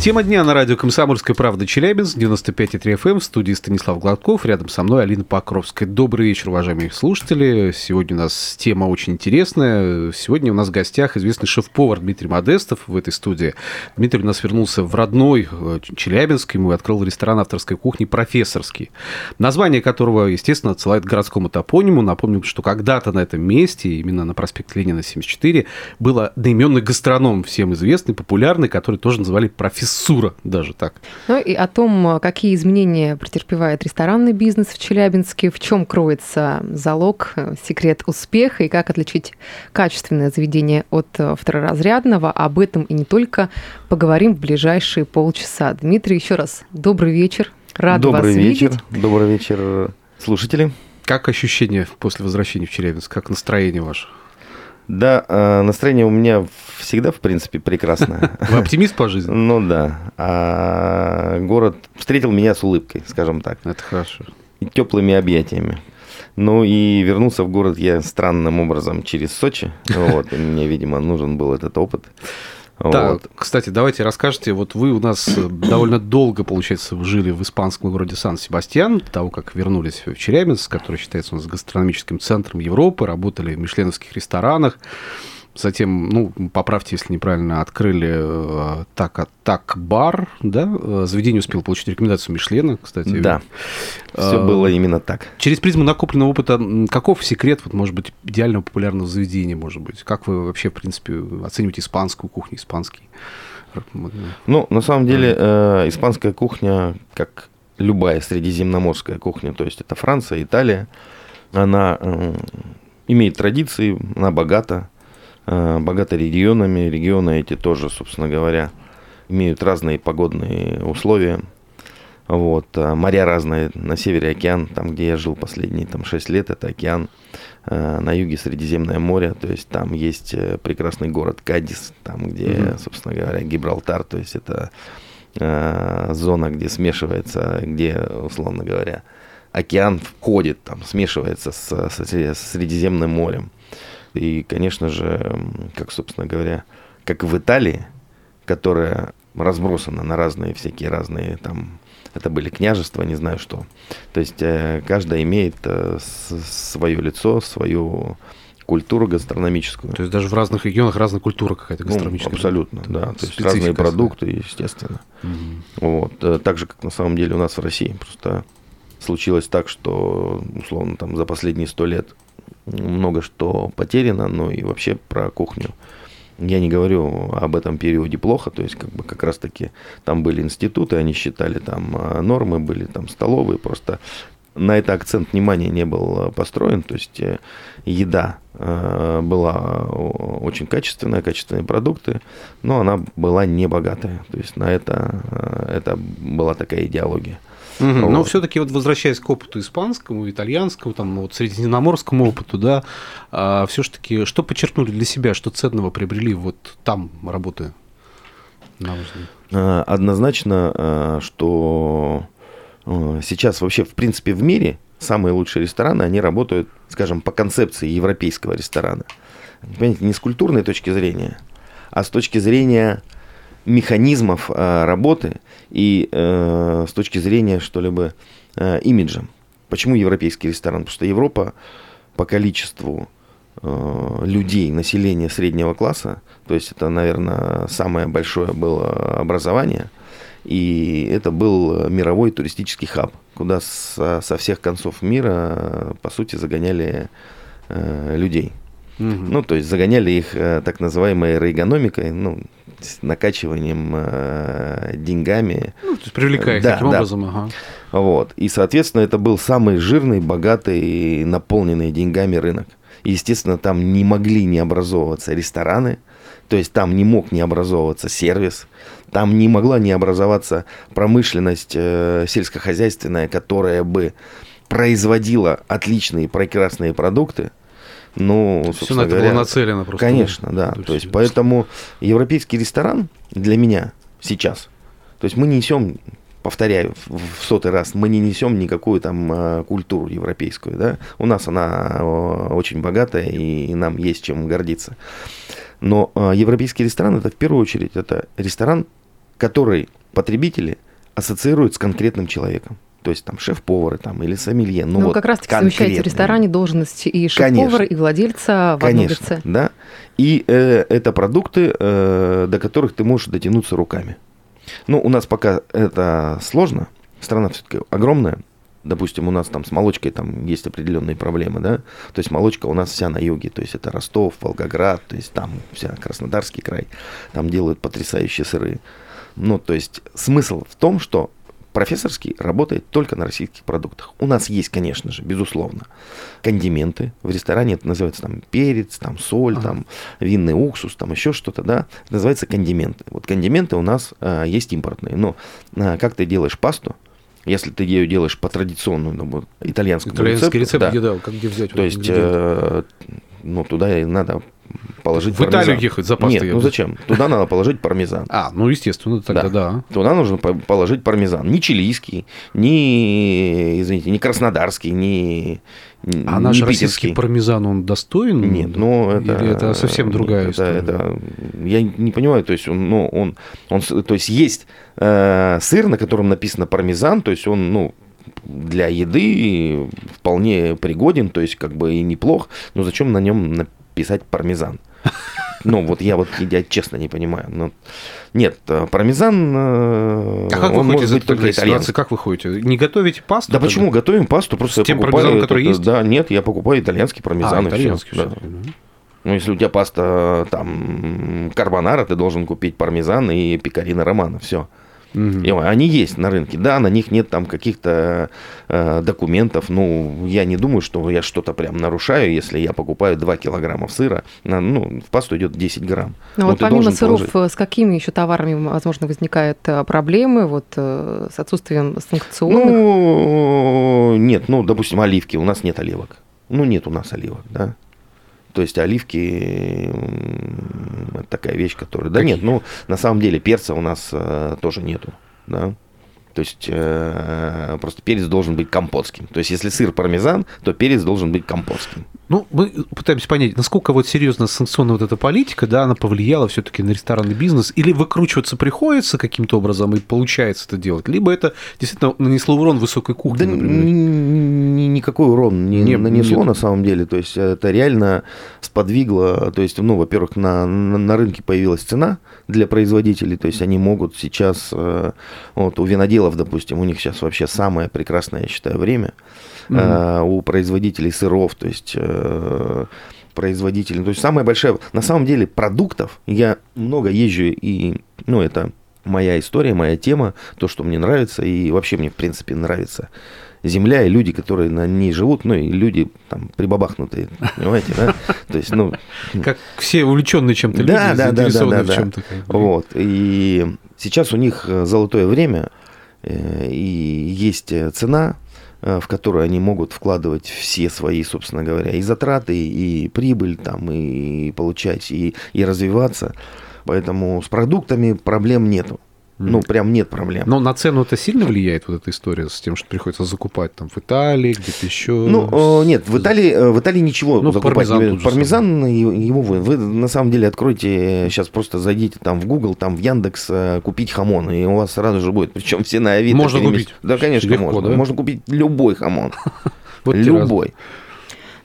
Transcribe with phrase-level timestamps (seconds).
[0.00, 4.82] Тема дня на радио «Комсомольская правда» Челябинск, 95,3 FM, в студии Станислав Гладков, рядом со
[4.82, 5.86] мной Алина Покровская.
[5.86, 7.70] Добрый вечер, уважаемые слушатели.
[7.76, 10.10] Сегодня у нас тема очень интересная.
[10.12, 13.52] Сегодня у нас в гостях известный шеф-повар Дмитрий Модестов в этой студии.
[13.98, 18.92] Дмитрий у нас вернулся в родной э, Челябинск, ему открыл ресторан авторской кухни «Профессорский»,
[19.38, 22.00] название которого, естественно, отсылает к городскому топониму.
[22.00, 25.66] Напомним, что когда-то на этом месте, именно на проспект Ленина, 74,
[25.98, 30.94] был одноименный гастроном, всем известный, популярный, который тоже называли профессор Сура даже так.
[31.28, 37.34] Ну и о том, какие изменения претерпевает ресторанный бизнес в Челябинске, в чем кроется залог,
[37.66, 39.34] секрет успеха и как отличить
[39.72, 42.30] качественное заведение от второразрядного.
[42.30, 43.50] Об этом и не только
[43.88, 45.74] поговорим в ближайшие полчаса.
[45.74, 47.52] Дмитрий, еще раз добрый вечер.
[47.74, 48.70] Рад добрый вас вечер.
[48.70, 49.02] видеть.
[49.02, 50.70] Добрый вечер, слушатели.
[51.04, 53.10] Как ощущения после возвращения в Челябинск?
[53.12, 54.06] Как настроение ваше?
[54.90, 56.44] Да, э, настроение у меня
[56.78, 58.32] всегда, в принципе, прекрасное.
[58.50, 59.30] Вы оптимист по жизни?
[59.30, 60.00] Ну да.
[60.18, 63.58] А город встретил меня с улыбкой, скажем так.
[63.64, 64.24] Это хорошо.
[64.58, 65.78] И теплыми объятиями.
[66.34, 69.72] Ну и вернулся в город я странным образом через Сочи.
[69.94, 72.06] Вот, и мне, видимо, нужен был этот опыт.
[72.82, 73.30] Да, Вот.
[73.34, 78.16] кстати, давайте расскажите, вот вы у нас э, довольно долго, получается, жили в испанском городе
[78.16, 83.54] Сан-Себастьян, до того, как вернулись в Челябинск, который считается у нас гастрономическим центром Европы, работали
[83.54, 84.78] в мишленовских ресторанах,
[85.56, 90.70] Затем, ну, поправьте, если неправильно, открыли э, так, так бар, да?
[90.80, 93.18] Э, Заведение успело получить рекомендацию Мишлена, кстати.
[93.20, 93.42] Да,
[94.14, 95.26] все А, было именно так.
[95.38, 100.04] Через призму накопленного опыта, каков секрет, вот, может быть, идеального популярного заведения, может быть?
[100.04, 103.08] Как вы вообще, в принципе, оцениваете испанскую кухню, испанский?
[104.46, 110.42] Ну, на самом деле, э, испанская кухня, как любая средиземноморская кухня, то есть это Франция,
[110.42, 110.86] Италия,
[111.52, 112.34] она э,
[113.08, 114.88] имеет традиции, она богата,
[115.50, 116.88] э, богата регионами.
[116.88, 118.70] Регионы эти тоже, собственно говоря,
[119.28, 121.40] имеют разные погодные условия.
[122.28, 123.70] Вот, а моря разные.
[123.74, 127.08] На севере океан, там, где я жил последние там, 6 лет, это океан.
[127.66, 132.46] Э, На юге Средиземное море, то есть там есть э, прекрасный город Кадис, там, где,
[132.48, 132.78] Мгм.
[132.78, 134.70] собственно говоря, Гибралтар, то есть это
[135.40, 139.02] э, зона, где смешивается, где, условно говоря,
[139.52, 143.50] океан входит, там, смешивается с, Сре- с Средиземным морем.
[144.14, 145.40] И, конечно же,
[145.74, 146.64] как, собственно говоря,
[147.04, 147.86] как в Италии,
[148.44, 151.78] которая разбросана на разные, всякие разные там,
[152.14, 153.64] это были княжества, не знаю что.
[154.12, 158.16] То есть э, каждая имеет э, свое лицо, свою
[158.66, 159.92] культуру гастрономическую.
[159.94, 162.34] То есть даже в разных регионах разная культура какая-то Ну, гастрономическая.
[162.34, 163.12] абсолютно, да.
[163.12, 165.00] То есть разные продукты, естественно.
[165.22, 165.62] Мгм.
[165.80, 166.12] Вот.
[166.22, 167.96] э, Так же, как на самом деле у нас в России.
[167.98, 168.44] Просто
[169.00, 172.14] случилось так, что, условно, там за последние сто лет
[172.66, 175.70] много что потеряно, но и вообще про кухню.
[176.38, 179.70] Я не говорю об этом периоде плохо, то есть как бы как раз таки
[180.04, 183.98] там были институты, они считали там а, нормы, были там столовые, просто
[184.54, 187.38] на это акцент внимания не был э, построен, то есть э,
[187.84, 192.20] еда э, была очень качественная, качественные продукты,
[192.62, 197.38] но она была не богатая, то есть на это, э, это была такая идеология.
[197.80, 198.28] Но Вот.
[198.28, 202.84] все-таки вот возвращаясь к опыту испанскому, итальянскому, там, вот средиземноморскому опыту, да,
[203.66, 207.72] все-таки что подчеркнули для себя, что ценного приобрели вот там, работая?
[208.78, 209.06] На ваш?
[209.50, 212.26] Э, Однозначно, э, что
[213.22, 218.54] сейчас вообще, в принципе, в мире самые лучшие рестораны, они работают, скажем, по концепции европейского
[218.54, 219.04] ресторана.
[219.60, 221.38] Понимаете, не с культурной точки зрения,
[221.90, 223.02] а с точки зрения
[223.64, 225.40] механизмов э, работы
[225.70, 228.14] и э, с точки зрения, что ли, бы,
[228.56, 229.22] э, имиджа.
[229.68, 230.82] Почему европейский ресторан?
[230.82, 231.54] Потому что Европа
[232.16, 233.08] по количеству
[233.62, 239.90] э, людей, населения среднего класса, то есть это, наверное, самое большое было образование,
[240.44, 247.08] и это был мировой туристический хаб, куда со, со всех концов мира, по сути, загоняли
[247.68, 248.52] э, людей.
[248.98, 249.30] Мгм.
[249.30, 252.38] Ну, то есть загоняли их э, так называемой рейгономикой, ну,
[253.02, 255.74] накачиванием э, деньгами.
[255.82, 256.96] Ну, то есть привлекая их да, таким да.
[256.98, 257.50] образом, ага.
[257.92, 258.32] Вот.
[258.36, 262.66] И, соответственно, это был самый жирный, богатый наполненный деньгами рынок.
[263.04, 265.98] И, естественно, там не могли не образовываться рестораны,
[266.48, 268.66] то есть там не мог не образовываться сервис,
[269.10, 274.14] там не могла не образоваться промышленность э, сельскохозяйственная, которая бы
[274.68, 277.50] производила отличные, прекрасные продукты.
[278.16, 280.06] Ну, Все на это говоря, было нацелено просто.
[280.06, 280.72] Конечно, да.
[280.72, 281.12] То есть, всё.
[281.12, 281.66] поэтому
[282.00, 284.68] европейский ресторан для меня сейчас,
[285.18, 285.98] то есть мы несем
[286.42, 291.46] повторяю в сотый раз, мы не несем никакую там э, культуру европейскую, да, у нас
[291.48, 294.96] она э, очень богатая и нам есть чем гордиться.
[295.80, 298.86] Но э, европейский ресторан это в первую очередь это ресторан,
[299.36, 300.78] который потребители
[301.14, 302.78] ассоциируют с конкретным человеком.
[303.02, 304.84] То есть там шеф-повары там, или сомелье.
[304.84, 308.80] Ну, ну вот как раз таки совмещаете в ресторане должности и шеф-повара, и владельца в
[308.80, 309.40] Конечно, лице.
[309.44, 309.70] да.
[310.18, 314.16] И э, это продукты, э, до которых ты можешь дотянуться руками.
[314.86, 316.88] Ну, у нас пока это сложно.
[317.20, 318.38] Страна все-таки огромная.
[318.82, 321.78] Допустим, у нас там с молочкой там есть определенные проблемы, да.
[322.12, 325.32] То есть молочка у нас вся на юге, то есть это Ростов, Волгоград, то есть
[325.32, 326.86] там вся Краснодарский край.
[327.32, 328.80] Там делают потрясающие сыры.
[329.36, 331.30] Ну, то есть смысл в том, что
[331.72, 334.14] профессорский работает только на российских продуктах.
[334.18, 335.86] У нас есть, конечно же, безусловно,
[336.42, 337.12] кондименты.
[337.22, 339.62] В ресторане это называется там перец, там соль, ага.
[339.62, 339.86] там
[340.18, 341.86] винный уксус, там еще что-то, да.
[342.04, 343.04] Это называется кондименты.
[343.10, 345.16] Вот кондименты у нас э, есть импортные.
[345.16, 345.36] Но
[345.76, 346.96] э, как ты делаешь пасту,
[347.44, 350.90] если ты ее делаешь по традиционному ну, итальянскому Итальянский рецепт, рецепту, да.
[350.90, 351.70] где, да, как где взять?
[351.70, 352.82] То есть, э,
[353.42, 354.42] ну, туда и надо
[355.02, 355.62] положить В пармезан.
[355.62, 356.46] Италию ехать за пастой?
[356.46, 356.96] Нет, ну зачем?
[357.06, 358.26] Туда надо положить пармезан.
[358.30, 359.48] А, ну естественно, тогда да.
[359.48, 359.84] да.
[359.92, 361.46] Туда нужно положить пармезан.
[361.50, 365.60] Не чилийский, не, извините, не краснодарский, не
[366.26, 368.40] А наш российский пармезан, он достоин?
[368.52, 369.34] Нет, ну это...
[369.34, 370.78] Или это совсем другая это, история?
[370.78, 371.18] Это,
[371.64, 373.36] я не понимаю, то есть он, ну, он,
[373.68, 374.66] он, то есть есть
[374.96, 377.94] э, сыр, на котором написано пармезан, то есть он, ну,
[378.44, 384.22] для еды вполне пригоден, то есть как бы и неплох, но зачем на нем писать
[384.22, 384.78] пармезан?
[385.64, 387.46] Ну, вот я вот я честно не понимаю.
[387.48, 387.70] Но...
[388.32, 391.92] Нет, э, пармезан, э, а как вы может быть только итальянский.
[391.92, 392.48] Как вы ходите?
[392.48, 393.52] Не готовите пасту?
[393.52, 393.66] Да тогда?
[393.66, 393.90] почему?
[393.90, 395.82] Готовим пасту, просто С тем пармезаном, который это, есть?
[395.82, 398.26] Да, нет, я покупаю итальянский пармезан а, и итальянский все.
[398.26, 398.36] Да.
[399.24, 404.66] Ну, если у тебя паста там карбонара, ты должен купить пармезан и пекарина романа, все.
[405.14, 405.60] Угу.
[405.60, 408.30] Они есть на рынке, да, на них нет там каких-то
[408.68, 409.68] э, документов.
[409.68, 414.24] Ну, я не думаю, что я что-то прям нарушаю, если я покупаю 2 килограмма сыра.
[414.44, 416.14] На, ну, в пасту идет 10 грамм.
[416.36, 417.52] Но ну, вот помимо сыров, положить...
[417.52, 422.64] с какими еще товарами, возможно, возникают э, проблемы вот, э, с отсутствием санкционных?
[422.66, 425.36] Ну, нет, ну, допустим, оливки.
[425.36, 426.18] У нас нет оливок.
[426.48, 427.74] Ну, нет у нас оливок, да.
[428.52, 429.90] То есть оливки
[431.14, 432.10] это такая вещь, которая...
[432.10, 435.12] Да нет, ну, на самом деле перца у нас э, тоже нету,
[435.46, 435.74] да.
[436.40, 439.26] То есть э, просто перец должен быть компотским.
[439.26, 442.06] То есть если сыр пармезан, то перец должен быть компотским.
[442.30, 446.80] Ну, мы пытаемся понять, насколько вот серьезно санкционная вот эта политика, да, она повлияла все-таки
[446.80, 452.14] на ресторанный бизнес, или выкручиваться приходится каким-то образом и получается это делать, либо это действительно
[452.18, 453.84] нанесло урон высокой кухне, да например.
[454.90, 456.46] никакой урон не нет, нанесло нет.
[456.46, 458.22] на самом деле, то есть это реально
[458.60, 463.60] сподвигло, то есть, ну, во-первых, на, на, на рынке появилась цена для производителей, то есть
[463.60, 465.10] они могут сейчас, э,
[465.56, 469.14] вот у виноделов, допустим, у них сейчас вообще самое прекрасное, я считаю, время,
[469.68, 470.22] mm-hmm.
[470.22, 472.84] у производителей сыров, то есть э,
[473.34, 474.02] производителей.
[474.02, 474.78] То есть самая большая...
[474.92, 478.70] На самом деле продуктов я много езжу и, ну, это
[479.04, 483.08] моя история, моя тема, то, что мне нравится, и вообще мне, в принципе, нравится
[483.62, 488.14] земля и люди, которые на ней живут, ну и люди там прибабахнутые, понимаете, да?
[488.48, 488.92] То есть, ну...
[489.42, 492.22] Как все увлеченные чем-то люди, да, да, да, да, да, в чем-то.
[492.46, 495.68] Вот, и сейчас у них золотое время, э,
[496.22, 498.36] и есть цена,
[498.82, 503.90] Э, в которую они могут вкладывать все свои, собственно говоря, и затраты, и прибыль там,
[503.90, 506.34] и получать, и, и развиваться.
[506.86, 508.98] Поэтому с продуктами проблем нету.
[509.42, 510.44] Ну, прям нет проблем.
[510.46, 513.88] Но на цену это сильно влияет, вот эта история с тем, что приходится закупать там
[513.88, 515.12] в Италии, где-то еще?
[515.12, 517.88] Ну, нет, в Италии, э, в Италии ничего ну, закупать.
[517.88, 522.74] Пармезан, пармезан его вы, вы на самом деле откройте, сейчас просто зайдите там в Google,
[522.74, 525.52] там в Яндекс э, купить хамон, и у вас сразу же будет.
[525.52, 526.36] Причем все на Авито.
[526.36, 526.72] Можно перемес...
[526.72, 526.94] купить?
[527.02, 527.88] Да, конечно, Легко, можно.
[527.88, 527.96] Да?
[527.96, 529.32] Можно купить любой хамон.
[530.04, 530.74] Любой.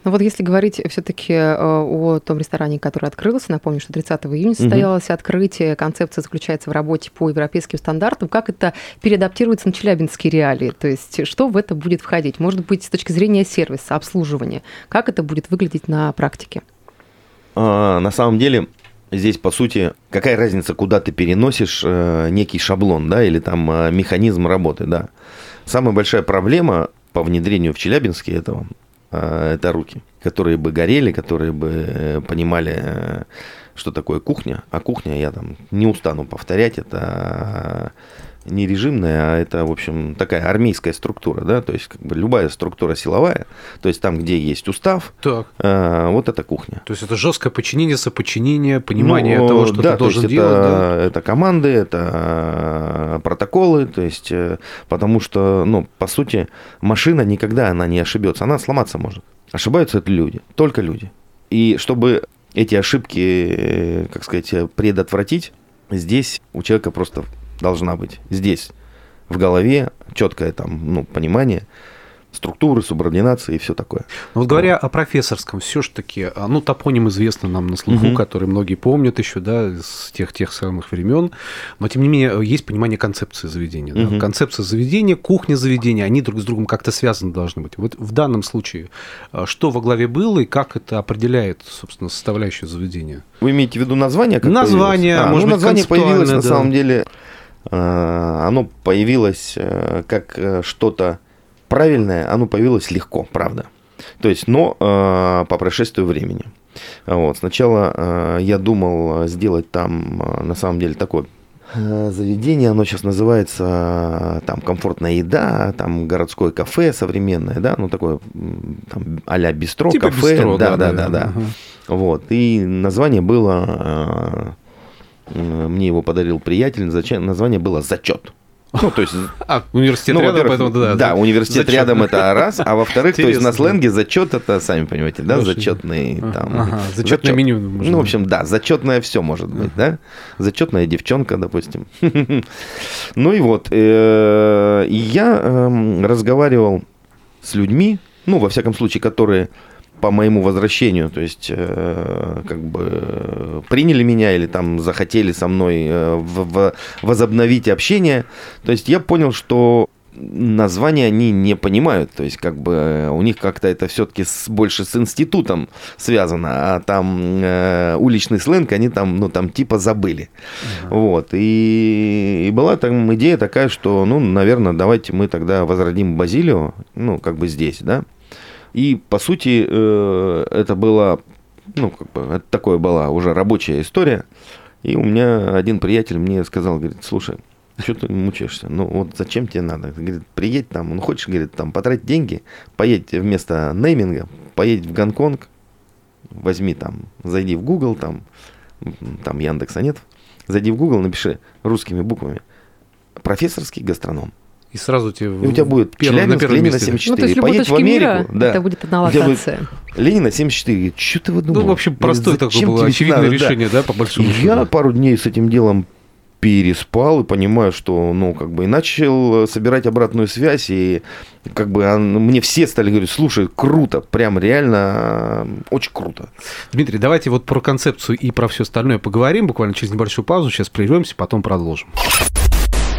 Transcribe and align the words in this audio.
Но 0.05 0.11
вот 0.11 0.21
если 0.21 0.43
говорить 0.43 0.79
все-таки 0.87 1.33
э, 1.33 1.55
о 1.57 2.19
том 2.19 2.37
ресторане, 2.37 2.79
который 2.79 3.07
открылся, 3.07 3.51
напомню, 3.51 3.79
что 3.79 3.91
30 3.91 4.25
июня 4.27 4.53
состоялось 4.53 5.05
угу. 5.05 5.13
открытие, 5.13 5.75
концепция 5.75 6.21
заключается 6.21 6.69
в 6.69 6.73
работе 6.73 7.09
по 7.11 7.27
европейским 7.27 7.79
стандартам, 7.79 8.29
как 8.29 8.47
это 8.47 8.73
переадаптируется 9.01 9.67
на 9.67 9.73
челябинские 9.73 10.29
реалии, 10.29 10.69
то 10.69 10.87
есть 10.87 11.25
что 11.25 11.47
в 11.47 11.57
это 11.57 11.73
будет 11.73 12.01
входить, 12.01 12.39
может 12.39 12.63
быть, 12.67 12.83
с 12.83 12.89
точки 12.89 13.11
зрения 13.11 13.43
сервиса, 13.43 13.95
обслуживания, 13.95 14.61
как 14.89 15.09
это 15.09 15.23
будет 15.23 15.49
выглядеть 15.49 15.87
на 15.87 16.11
практике? 16.11 16.61
А, 17.55 17.99
на 17.99 18.11
самом 18.11 18.37
деле, 18.37 18.67
здесь, 19.11 19.39
по 19.39 19.49
сути, 19.49 19.93
какая 20.11 20.37
разница, 20.37 20.75
куда 20.75 20.99
ты 20.99 21.11
переносишь 21.11 21.81
э, 21.83 22.29
некий 22.29 22.59
шаблон, 22.59 23.09
да, 23.09 23.23
или 23.23 23.39
там 23.39 23.71
э, 23.71 23.91
механизм 23.91 24.45
работы, 24.45 24.85
да. 24.85 25.09
Самая 25.65 25.95
большая 25.95 26.21
проблема 26.21 26.89
по 27.11 27.23
внедрению 27.23 27.73
в 27.73 27.79
Челябинске 27.79 28.33
этого 28.33 28.67
это 29.15 29.71
руки, 29.71 30.01
которые 30.21 30.57
бы 30.57 30.71
горели, 30.71 31.11
которые 31.11 31.51
бы 31.51 31.85
э, 31.87 32.21
понимали, 32.21 32.73
э, 32.75 33.23
что 33.75 33.91
такое 33.91 34.19
кухня. 34.19 34.63
А 34.71 34.79
кухня, 34.79 35.19
я 35.19 35.31
там 35.31 35.57
не 35.71 35.87
устану 35.87 36.25
повторять, 36.25 36.77
это 36.77 37.91
не 38.45 38.67
режимная, 38.67 39.33
а 39.33 39.37
это, 39.37 39.65
в 39.65 39.71
общем, 39.71 40.15
такая 40.15 40.47
армейская 40.47 40.93
структура, 40.93 41.41
да, 41.43 41.61
то 41.61 41.73
есть 41.73 41.87
как 41.87 42.01
бы 42.01 42.15
любая 42.15 42.49
структура 42.49 42.95
силовая, 42.95 43.47
то 43.81 43.89
есть 43.89 44.01
там, 44.01 44.19
где 44.19 44.37
есть 44.37 44.67
устав, 44.67 45.13
Так. 45.21 45.47
э, 45.59 46.07
вот 46.09 46.29
это 46.29 46.43
кухня. 46.43 46.81
То 46.85 46.91
есть 46.93 47.03
это 47.03 47.15
жесткое 47.15 47.51
подчинение, 47.51 47.97
соподчинение, 47.97 48.79
понимание 48.79 49.39
Ну, 49.39 49.47
того, 49.47 49.65
что 49.65 49.81
да, 49.81 49.91
ты 49.91 49.97
то 49.97 49.97
должен 49.97 50.21
есть 50.23 50.33
делать. 50.33 50.51
это, 50.59 50.69
да? 50.69 51.03
это 51.03 51.21
команды, 51.21 51.69
это 51.69 53.17
э, 53.17 53.19
протоколы, 53.23 53.85
то 53.87 54.01
есть, 54.01 54.31
э, 54.31 54.57
потому 54.89 55.19
что, 55.19 55.63
ну, 55.65 55.87
по 55.97 56.07
сути, 56.07 56.47
машина 56.81 57.21
никогда 57.21 57.69
она 57.69 57.87
не 57.87 57.99
ошибется, 57.99 58.43
она 58.43 58.59
сломаться 58.59 58.97
может. 58.97 59.23
Ошибаются 59.51 59.99
это 59.99 60.11
люди, 60.11 60.41
только 60.55 60.81
люди. 60.81 61.11
И 61.49 61.77
чтобы 61.79 62.23
эти 62.53 62.75
ошибки, 62.75 63.55
э, 63.57 64.05
как 64.11 64.23
сказать, 64.23 64.53
предотвратить, 64.75 65.51
здесь 65.89 66.41
у 66.53 66.63
человека 66.63 66.91
просто 66.91 67.23
должна 67.59 67.95
быть 67.95 68.19
здесь 68.29 68.69
в 69.29 69.37
голове 69.37 69.91
четкое 70.13 70.51
там, 70.51 70.93
ну, 70.93 71.03
понимание 71.03 71.63
структуры, 72.31 72.81
субординации 72.81 73.55
и 73.55 73.57
все 73.57 73.73
такое. 73.73 74.03
Ну, 74.33 74.41
вот 74.41 74.49
говоря 74.49 74.75
о 74.75 74.89
профессорском, 74.89 75.61
все-таки, 75.61 76.29
ну, 76.35 76.59
топоним 76.59 77.07
известный 77.07 77.49
нам 77.49 77.67
на 77.67 77.77
слуху, 77.77 78.07
Мгм. 78.07 78.15
который 78.15 78.45
многие 78.47 78.75
помнят 78.75 79.17
еще, 79.19 79.39
да, 79.39 79.71
с 79.81 80.11
тех, 80.11 80.33
тех 80.33 80.51
самых 80.51 80.91
времен, 80.91 81.31
но, 81.79 81.87
тем 81.87 82.01
не 82.01 82.09
менее, 82.09 82.37
есть 82.43 82.65
понимание 82.65 82.97
концепции 82.97 83.47
заведения. 83.47 83.93
да. 83.93 84.19
Концепция 84.19 84.63
заведения, 84.63 85.15
кухня 85.15 85.55
заведения, 85.55 86.03
они 86.03 86.21
друг 86.21 86.41
с 86.41 86.43
другом 86.43 86.65
как-то 86.65 86.91
связаны 86.91 87.31
должны 87.31 87.61
быть. 87.61 87.77
Вот 87.77 87.95
в 87.97 88.11
данном 88.11 88.43
случае, 88.43 88.89
а, 89.31 89.45
что 89.45 89.71
во 89.71 89.79
главе 89.79 90.07
было 90.09 90.39
и 90.41 90.45
как 90.45 90.75
это 90.75 90.99
определяет, 90.99 91.61
собственно, 91.65 92.09
составляющую 92.09 92.67
заведения? 92.67 93.23
Вы 93.39 93.51
имеете 93.51 93.79
в 93.79 93.81
виду 93.81 93.95
название? 93.95 94.41
Как 94.41 94.51
Название, 94.51 95.15
появилось? 95.15 95.29
А, 95.29 95.31
может 95.31 95.47
ну, 95.47 95.55
быть, 95.55 95.63
название 95.63 95.85
появилось 95.85 96.29
на 96.29 96.41
да. 96.41 96.47
самом 96.49 96.71
деле. 96.71 97.05
Э, 97.71 98.41
Оно 98.47 98.69
появилось 98.83 99.53
э, 99.57 100.03
как 100.07 100.37
э, 100.37 100.61
что-то 100.63 101.19
правильное, 101.67 102.31
оно 102.31 102.47
появилось 102.47 102.91
легко, 102.91 103.27
правда. 103.31 103.65
То 104.21 104.29
есть, 104.29 104.47
но 104.47 104.75
по 104.79 105.57
прошествию 105.57 106.05
времени. 106.05 106.43
Вот. 107.05 107.37
Сначала 107.37 108.37
я 108.39 108.57
думал 108.59 109.25
сделать 109.27 109.71
там, 109.71 110.21
на 110.43 110.53
самом 110.53 110.79
деле, 110.79 110.93
такое 110.93 111.25
заведение, 111.73 112.69
оно 112.69 112.83
сейчас 112.83 113.03
называется 113.03 114.43
там 114.45 114.61
комфортная 114.61 115.13
еда, 115.13 115.73
там 115.77 116.07
городское 116.07 116.51
кафе 116.51 116.93
современное, 116.93 117.59
да, 117.59 117.75
ну 117.77 117.89
такое 117.89 118.19
там 118.91 119.21
а-ля 119.25 119.51
бистро, 119.51 119.89
Типа 119.89 120.07
кафе, 120.07 120.35
бистро, 120.35 120.57
да, 120.57 120.77
да, 120.77 120.91
да, 120.91 121.09
да. 121.09 121.21
Ага. 121.23 121.41
Вот. 121.87 122.23
И 122.29 122.63
название 122.63 123.21
было, 123.21 124.55
мне 125.29 125.87
его 125.87 126.01
подарил 126.01 126.39
приятель, 126.39 126.89
зачем 126.89 127.25
название 127.25 127.59
было 127.59 127.81
«Зачет». 127.81 128.31
Ну, 128.81 128.91
то 128.91 129.01
есть, 129.01 129.13
А, 129.47 129.63
университет 129.73 130.15
ну, 130.15 130.21
рядом, 130.21 130.47
поэтому 130.47 130.69
да. 130.69 130.95
да, 130.95 131.15
университет 131.15 131.65
Зачет. 131.65 131.73
рядом 131.73 132.03
это 132.03 132.33
раз, 132.33 132.59
а 132.63 132.75
во-вторых, 132.75 133.15
то 133.15 133.21
есть 133.21 133.41
на 133.41 133.53
сленге 133.53 133.89
зачет 133.89 134.33
это, 134.33 134.59
сами 134.59 134.85
понимаете, 134.85 135.23
да, 135.23 135.35
Хорошо. 135.35 135.53
зачетный 135.53 136.21
там. 136.33 136.59
Ага, 136.59 136.81
зачетное 136.95 137.33
зачет. 137.33 137.35
меню. 137.35 137.59
можно. 137.59 137.91
Ну, 137.91 137.97
в 137.97 138.01
общем, 138.01 138.25
да, 138.25 138.45
зачетное 138.45 139.01
все 139.01 139.21
может 139.21 139.49
быть, 139.49 139.71
да. 139.75 139.99
Зачетная 140.37 140.85
девчонка, 140.85 141.37
допустим. 141.37 141.87
Ну 143.15 143.33
и 143.33 143.39
вот, 143.39 143.67
э, 143.71 144.85
я 144.89 145.39
эм, 145.41 146.05
разговаривал 146.05 146.83
с 147.41 147.55
людьми, 147.55 147.99
ну, 148.25 148.39
во 148.39 148.49
всяком 148.49 148.73
случае, 148.73 149.01
которые 149.01 149.49
по 150.01 150.11
моему 150.11 150.41
возвращению, 150.41 151.09
то 151.09 151.21
есть, 151.21 151.47
э, 151.49 152.41
как 152.47 152.59
бы 152.59 153.63
приняли 153.69 154.03
меня 154.03 154.35
или 154.35 154.45
там 154.47 154.79
захотели 154.79 155.31
со 155.31 155.47
мной 155.47 155.85
э, 155.87 156.15
в- 156.15 156.43
в- 156.51 156.73
возобновить 157.01 157.67
общение. 157.67 158.25
То 158.63 158.71
есть 158.71 158.89
я 158.89 158.99
понял, 158.99 159.31
что 159.31 159.89
название 160.17 161.07
они 161.07 161.31
не 161.31 161.55
понимают, 161.57 162.09
то 162.11 162.23
есть 162.23 162.37
как 162.37 162.55
бы 162.57 163.09
у 163.11 163.21
них 163.21 163.35
как-то 163.37 163.67
это 163.67 163.87
все-таки 163.87 164.23
больше 164.47 164.85
с 164.85 164.95
институтом 164.95 165.67
связано, 165.97 166.75
а 166.75 166.79
там 166.79 167.19
э, 167.43 167.97
уличный 167.99 168.39
сленг 168.39 168.71
они 168.71 168.87
там, 168.87 169.17
ну 169.17 169.27
там 169.27 169.49
типа 169.49 169.77
забыли, 169.77 170.29
вот. 170.89 171.29
И, 171.33 172.45
и 172.47 172.51
была 172.51 172.77
там 172.77 173.13
идея 173.15 173.35
такая, 173.37 173.67
что, 173.67 174.05
ну, 174.05 174.19
наверное, 174.21 174.71
давайте 174.71 175.11
мы 175.11 175.27
тогда 175.27 175.65
возродим 175.65 176.15
Базилио, 176.15 176.73
ну 176.95 177.19
как 177.19 177.35
бы 177.37 177.49
здесь, 177.49 177.79
да, 177.81 178.03
и 178.75 178.95
по 178.95 179.19
сути 179.19 179.65
э, 179.65 180.45
это 180.51 180.75
было, 180.75 181.21
ну 181.75 181.91
как 181.91 182.11
бы 182.11 182.21
это 182.23 182.43
такое 182.49 182.77
была 182.77 183.09
уже 183.09 183.33
рабочая 183.33 183.79
история, 183.79 184.25
и 184.83 184.97
у 184.97 185.03
меня 185.03 185.55
один 185.55 185.79
приятель 185.79 186.17
мне 186.17 186.43
сказал, 186.43 186.77
говорит, 186.77 186.97
слушай, 187.01 187.37
что 187.77 187.93
ты 187.93 188.11
мучаешься? 188.11 188.67
Ну 188.67 188.85
вот 188.85 189.15
зачем 189.15 189.47
тебе 189.47 189.61
надо? 189.61 189.93
Говорит, 189.95 190.27
приедь 190.35 190.67
там, 190.67 190.93
ну 190.93 191.01
хочешь, 191.01 191.29
говорит, 191.29 191.53
там 191.53 191.71
потратить 191.71 192.05
деньги, 192.05 192.43
поедь 192.75 193.13
вместо 193.13 193.71
нейминга, 193.73 194.27
поедь 194.55 194.85
в 194.85 194.91
Гонконг, 194.91 195.47
возьми 196.31 196.73
там, 196.73 197.05
зайди 197.23 197.55
в 197.55 197.61
Google, 197.61 197.95
там, 197.95 198.23
там 199.23 199.39
Яндекса 199.39 199.83
нет, 199.83 199.99
зайди 200.47 200.71
в 200.71 200.75
Google, 200.75 200.99
напиши 200.99 201.39
русскими 201.63 202.01
буквами 202.01 202.41
профессорский 203.23 203.83
гастроном. 203.83 204.33
И 204.75 204.77
сразу 204.77 205.13
тебе... 205.13 205.29
И 205.29 205.47
у 205.47 205.51
тебя 205.53 205.63
будет 205.63 205.95
первым- 205.95 206.15
на 206.15 206.21
Челябинск, 206.21 206.39
первом 206.41 206.55
Ленина 206.57 206.73
месте. 206.73 206.85
74. 206.87 207.11
Ну, 207.11 207.15
то 207.15 207.27
есть 207.27 207.39
поедь 207.39 207.69
в 207.69 207.75
Америку, 207.75 207.93
мира 207.93 208.27
да. 208.33 208.49
это 208.49 208.59
будет 208.59 208.83
одна 208.83 209.05
У 209.05 209.09
тебя 209.09 209.23
будет 209.23 209.39
локация. 209.47 209.59
Ленина 209.95 210.31
74. 210.31 210.77
Говорит, 210.77 210.99
что 210.99 211.19
ты 211.21 211.31
выдумал? 211.31 211.61
Ну, 211.61 211.67
в 211.67 211.71
общем, 211.71 211.95
простое 211.95 212.33
такое 212.33 212.49
«Зачем 212.49 212.73
было, 212.73 212.85
очевидное 212.85 213.21
надо?» 213.21 213.29
Да. 213.29 213.33
решение, 213.33 213.69
да, 213.71 213.83
по 213.83 213.93
большому 213.93 214.27
И 214.27 214.33
счету. 214.33 214.45
я 214.47 214.65
пару 214.65 214.91
дней 214.91 215.17
с 215.17 215.25
этим 215.25 215.49
делом 215.49 215.85
переспал 216.41 217.21
и 217.21 217.23
понимаю, 217.23 217.71
что, 217.71 218.11
ну, 218.11 218.33
как 218.33 218.51
бы, 218.51 218.65
и 218.65 218.67
начал 218.67 219.47
собирать 219.47 219.87
обратную 219.87 220.27
связь, 220.27 220.69
и 220.69 221.03
как 221.53 221.71
бы 221.71 221.85
а, 221.85 221.97
мне 221.97 222.41
все 222.41 222.67
стали 222.67 222.89
говорить, 222.89 223.09
слушай, 223.09 223.47
круто, 223.55 224.01
прям 224.01 224.37
реально 224.37 225.45
э, 225.45 225.45
очень 225.69 225.91
круто. 225.93 226.27
Дмитрий, 226.73 226.99
давайте 226.99 227.29
вот 227.29 227.45
про 227.45 227.61
концепцию 227.61 228.17
и 228.17 228.31
про 228.31 228.49
все 228.49 228.63
остальное 228.63 228.99
поговорим 228.99 229.47
буквально 229.47 229.73
через 229.73 229.93
небольшую 229.93 230.25
паузу. 230.25 230.51
Сейчас 230.51 230.67
прервемся, 230.67 231.15
потом 231.15 231.41
продолжим. 231.41 231.87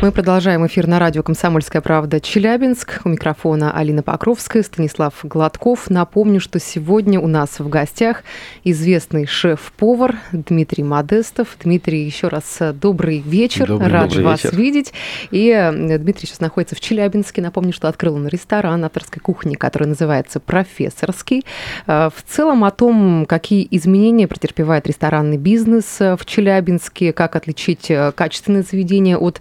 Мы 0.03 0.13
продолжаем 0.13 0.65
эфир 0.67 0.87
на 0.87 0.99
радио 0.99 1.23
«Комсомольская 1.23 1.81
правда» 1.81 2.21
Челябинск. 2.21 3.01
У 3.05 3.09
микрофона 3.09 3.73
Алина 3.73 4.03
Покровская, 4.03 4.63
Станислав 4.63 5.15
Гладков. 5.23 5.89
Напомню, 5.89 6.39
что 6.39 6.61
сегодня 6.61 7.19
у 7.19 7.27
нас 7.27 7.59
в 7.59 7.69
гостях 7.71 8.23
известный 8.63 9.27
шеф-повар 9.27 10.17
Дмитрий 10.33 10.85
Модестов. 10.85 11.57
Дмитрий, 11.65 12.05
еще 12.05 12.29
раз 12.29 12.45
э, 12.61 12.73
добрый 12.75 13.19
вечер. 13.21 13.69
Добрый- 13.69 13.89
Рад 13.91 14.09
добрый 14.11 14.25
вас 14.27 14.45
вечер. 14.45 14.57
видеть. 14.57 14.93
И 15.31 15.49
э, 15.51 15.99
Дмитрий 15.99 16.27
сейчас 16.29 16.41
находится 16.41 16.77
в 16.77 16.81
Челябинске. 16.81 17.41
Напомню, 17.41 17.73
что 17.73 17.89
открыл 17.89 18.17
он 18.17 18.29
ресторан 18.29 18.85
авторской 18.85 19.21
кухни, 19.21 19.55
который 19.55 19.89
называется 19.89 20.41
«Профессорский». 20.41 21.45
Э, 21.87 22.11
В 22.15 22.23
целом 22.31 22.65
о 22.65 22.71
том, 22.71 23.25
какие 23.27 23.67
изменения 23.71 24.29
претерпевает 24.29 24.87
ресторанный 24.87 25.39
бизнес 25.39 25.97
в 25.99 26.21
Челябинске, 26.27 27.15
как 27.15 27.35
отличить 27.35 27.91
качественное 28.15 28.63
заведение 28.63 29.17
от 29.17 29.41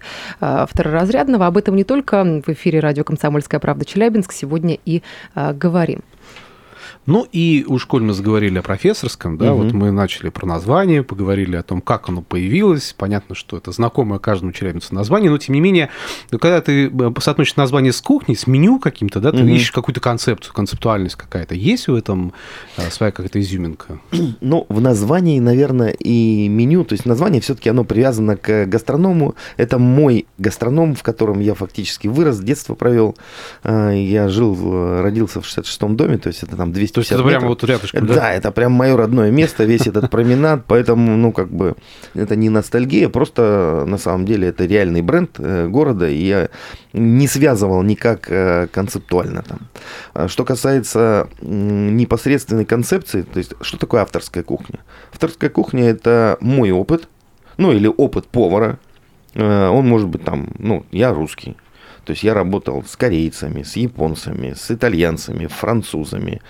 второразрядного. 0.66 1.46
Об 1.46 1.56
этом 1.56 1.76
не 1.76 1.84
только 1.84 2.24
в 2.24 2.48
эфире 2.48 2.80
радио 2.80 3.04
«Комсомольская 3.04 3.60
правда» 3.60 3.84
Челябинск 3.84 4.32
сегодня 4.32 4.78
и 4.84 5.02
э, 5.34 5.52
говорим. 5.52 6.00
Ну 7.06 7.26
и 7.32 7.64
уж 7.68 7.86
коль 7.86 8.02
мы 8.02 8.12
заговорили 8.12 8.58
о 8.58 8.62
профессорском, 8.62 9.38
да, 9.38 9.52
Мгм. 9.52 9.56
вот 9.64 9.72
мы 9.72 9.90
начали 9.92 10.28
про 10.28 10.46
название, 10.46 11.02
поговорили 11.02 11.56
о 11.56 11.62
том, 11.62 11.80
как 11.80 12.08
оно 12.08 12.22
появилось. 12.22 12.94
Понятно, 12.98 13.34
что 13.34 13.56
это 13.56 13.70
знакомое 13.72 14.18
каждому 14.18 14.52
челябинцу 14.52 14.94
название, 14.94 15.30
но 15.30 15.38
тем 15.38 15.54
не 15.54 15.60
менее, 15.60 15.88
когда 16.30 16.60
ты 16.60 16.88
э, 16.88 17.10
соотносишь 17.20 17.56
название 17.56 17.92
с 17.92 18.00
кухней, 18.00 18.36
с 18.36 18.46
меню 18.46 18.78
каким-то, 18.78 19.20
да, 19.20 19.30
ты 19.32 19.38
Мгм. 19.38 19.48
ищешь 19.48 19.72
какую-то 19.72 20.00
концепцию, 20.00 20.52
концептуальность 20.54 21.16
какая-то. 21.16 21.54
Есть 21.54 21.88
в 21.88 21.94
этом 21.94 22.32
э, 22.76 22.90
своя 22.90 23.12
какая-то 23.12 23.40
изюминка? 23.40 24.00
Ну, 24.40 24.66
в 24.68 24.80
названии, 24.80 25.38
наверное, 25.40 25.90
и 25.90 26.48
меню, 26.48 26.84
то 26.84 26.92
есть 26.94 27.06
название 27.06 27.40
все-таки 27.40 27.68
оно 27.70 27.84
привязано 27.84 28.36
к 28.36 28.66
гастроному. 28.66 29.34
Это 29.56 29.78
мой 29.78 30.26
гастроном, 30.38 30.94
в 30.94 31.02
котором 31.02 31.40
я 31.40 31.54
фактически 31.54 32.06
вырос, 32.08 32.38
детство 32.40 32.74
провел. 32.74 33.16
А, 33.62 33.90
Я 33.92 34.28
жил, 34.28 34.56
родился 35.02 35.40
в 35.40 35.44
66-м 35.46 35.96
доме, 35.96 36.18
то 36.18 36.28
есть 36.28 36.42
это 36.42 36.56
там 36.56 36.72
250 36.76 36.94
То 36.94 37.00
есть 37.00 37.12
это 37.12 37.22
прямо 37.22 37.34
метров. 37.34 37.48
вот 37.48 37.64
рядышком, 37.64 38.06
Да, 38.06 38.14
да? 38.14 38.32
это 38.32 38.50
прям 38.52 38.72
мое 38.72 38.96
родное 38.96 39.30
место, 39.30 39.64
весь 39.64 39.86
этот 39.86 40.10
променад, 40.10 40.64
поэтому, 40.68 41.16
ну, 41.16 41.32
как 41.32 41.50
бы, 41.50 41.74
это 42.14 42.36
не 42.36 42.48
ностальгия, 42.48 43.08
просто, 43.08 43.84
на 43.86 43.98
самом 43.98 44.24
деле, 44.24 44.48
это 44.48 44.64
реальный 44.64 45.02
бренд 45.02 45.30
э, 45.38 45.66
города, 45.68 46.08
и 46.08 46.18
я 46.24 46.48
не 46.92 47.26
связывал 47.26 47.82
никак 47.82 48.30
э, 48.30 48.68
концептуально 48.72 49.42
там. 49.42 49.58
А 50.14 50.28
Что 50.28 50.44
касается 50.44 51.28
непосредственной 51.40 52.64
концепции, 52.64 53.22
то 53.22 53.38
есть, 53.38 53.52
что 53.60 53.78
такое 53.78 54.02
авторская 54.02 54.42
кухня? 54.42 54.80
Авторская 55.12 55.50
кухня– 55.50 55.84
это 55.90 56.36
мой 56.40 56.70
опыт, 56.70 57.08
ну, 57.58 57.72
или 57.72 57.86
опыт 57.88 58.26
повара, 58.26 58.78
Э, 59.36 59.68
он 59.68 59.86
может 59.86 60.08
быть 60.08 60.24
там, 60.24 60.48
ну, 60.58 60.84
я 60.90 61.12
русский, 61.12 61.56
то 62.06 62.12
есть 62.12 62.22
я 62.22 62.34
работал 62.34 62.84
с 62.86 62.96
корейцами, 62.96 63.64
с 63.64 63.74
японцами, 63.76 64.54
с 64.56 64.70
итальянцами, 64.70 65.48
французами, 65.48 66.40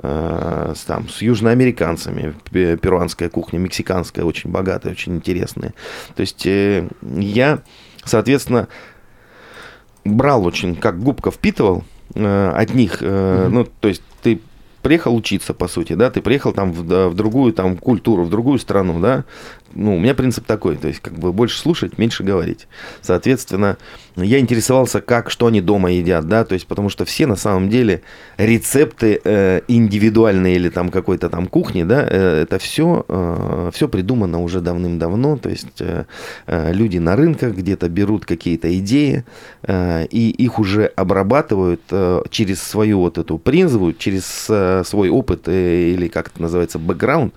э, 0.00 0.74
с, 0.76 0.84
там, 0.84 1.08
с 1.08 1.22
южноамериканцами. 1.22 2.34
Пе- 2.52 2.76
Перуанская 2.76 3.28
кухня, 3.28 3.58
мексиканская, 3.58 4.24
очень 4.24 4.50
богатая, 4.50 4.90
очень 4.92 5.16
интересная. 5.16 5.74
То 6.14 6.20
есть 6.20 6.46
э, 6.46 6.88
я, 7.02 7.62
соответственно, 8.04 8.68
брал 10.04 10.46
очень, 10.46 10.76
как 10.76 11.00
губка 11.00 11.32
впитывал 11.32 11.82
э, 12.14 12.52
от 12.54 12.72
них, 12.72 12.98
э, 13.00 13.48
ну, 13.50 13.64
то 13.64 13.88
есть 13.88 14.02
ты 14.22 14.40
приехал 14.82 15.16
учиться, 15.16 15.52
по 15.52 15.66
сути, 15.66 15.94
да, 15.94 16.10
ты 16.10 16.20
приехал 16.20 16.52
там 16.52 16.72
в, 16.72 17.08
в 17.08 17.14
другую 17.14 17.52
там 17.52 17.76
культуру, 17.76 18.22
в 18.22 18.30
другую 18.30 18.60
страну, 18.60 19.00
да, 19.00 19.24
ну, 19.74 19.96
у 19.96 19.98
меня 19.98 20.14
принцип 20.14 20.46
такой, 20.46 20.76
то 20.76 20.88
есть 20.88 21.00
как 21.00 21.14
бы 21.14 21.32
больше 21.32 21.58
слушать, 21.58 21.98
меньше 21.98 22.22
говорить. 22.22 22.66
Соответственно, 23.00 23.76
я 24.16 24.38
интересовался, 24.38 25.00
как, 25.00 25.30
что 25.30 25.46
они 25.46 25.60
дома 25.60 25.90
едят, 25.90 26.28
да, 26.28 26.44
то 26.44 26.54
есть 26.54 26.66
потому 26.66 26.88
что 26.88 27.04
все 27.04 27.26
на 27.26 27.36
самом 27.36 27.68
деле 27.68 28.02
рецепты 28.36 29.20
э, 29.24 29.62
индивидуальные 29.68 30.56
или 30.56 30.68
там 30.68 30.90
какой-то 30.90 31.28
там 31.30 31.46
кухни, 31.46 31.84
да, 31.84 32.06
э, 32.08 32.42
это 32.42 32.58
все, 32.58 33.04
э, 33.08 33.70
все 33.72 33.88
придумано 33.88 34.42
уже 34.42 34.60
давным-давно, 34.60 35.36
то 35.38 35.48
есть 35.48 35.80
э, 35.80 36.04
э, 36.46 36.72
люди 36.72 36.98
на 36.98 37.16
рынках 37.16 37.54
где-то 37.54 37.88
берут 37.88 38.26
какие-то 38.26 38.76
идеи 38.78 39.24
э, 39.62 40.06
и 40.10 40.30
их 40.30 40.58
уже 40.58 40.86
обрабатывают 40.86 41.82
э, 41.90 42.22
через 42.30 42.62
свою 42.62 43.00
вот 43.00 43.18
эту 43.18 43.38
принципу, 43.38 43.92
через 43.92 44.46
э, 44.48 44.82
свой 44.84 45.08
опыт 45.08 45.48
э, 45.48 45.92
или 45.92 46.08
как 46.08 46.28
это 46.28 46.42
называется, 46.42 46.78
бэкграунд. 46.78 47.34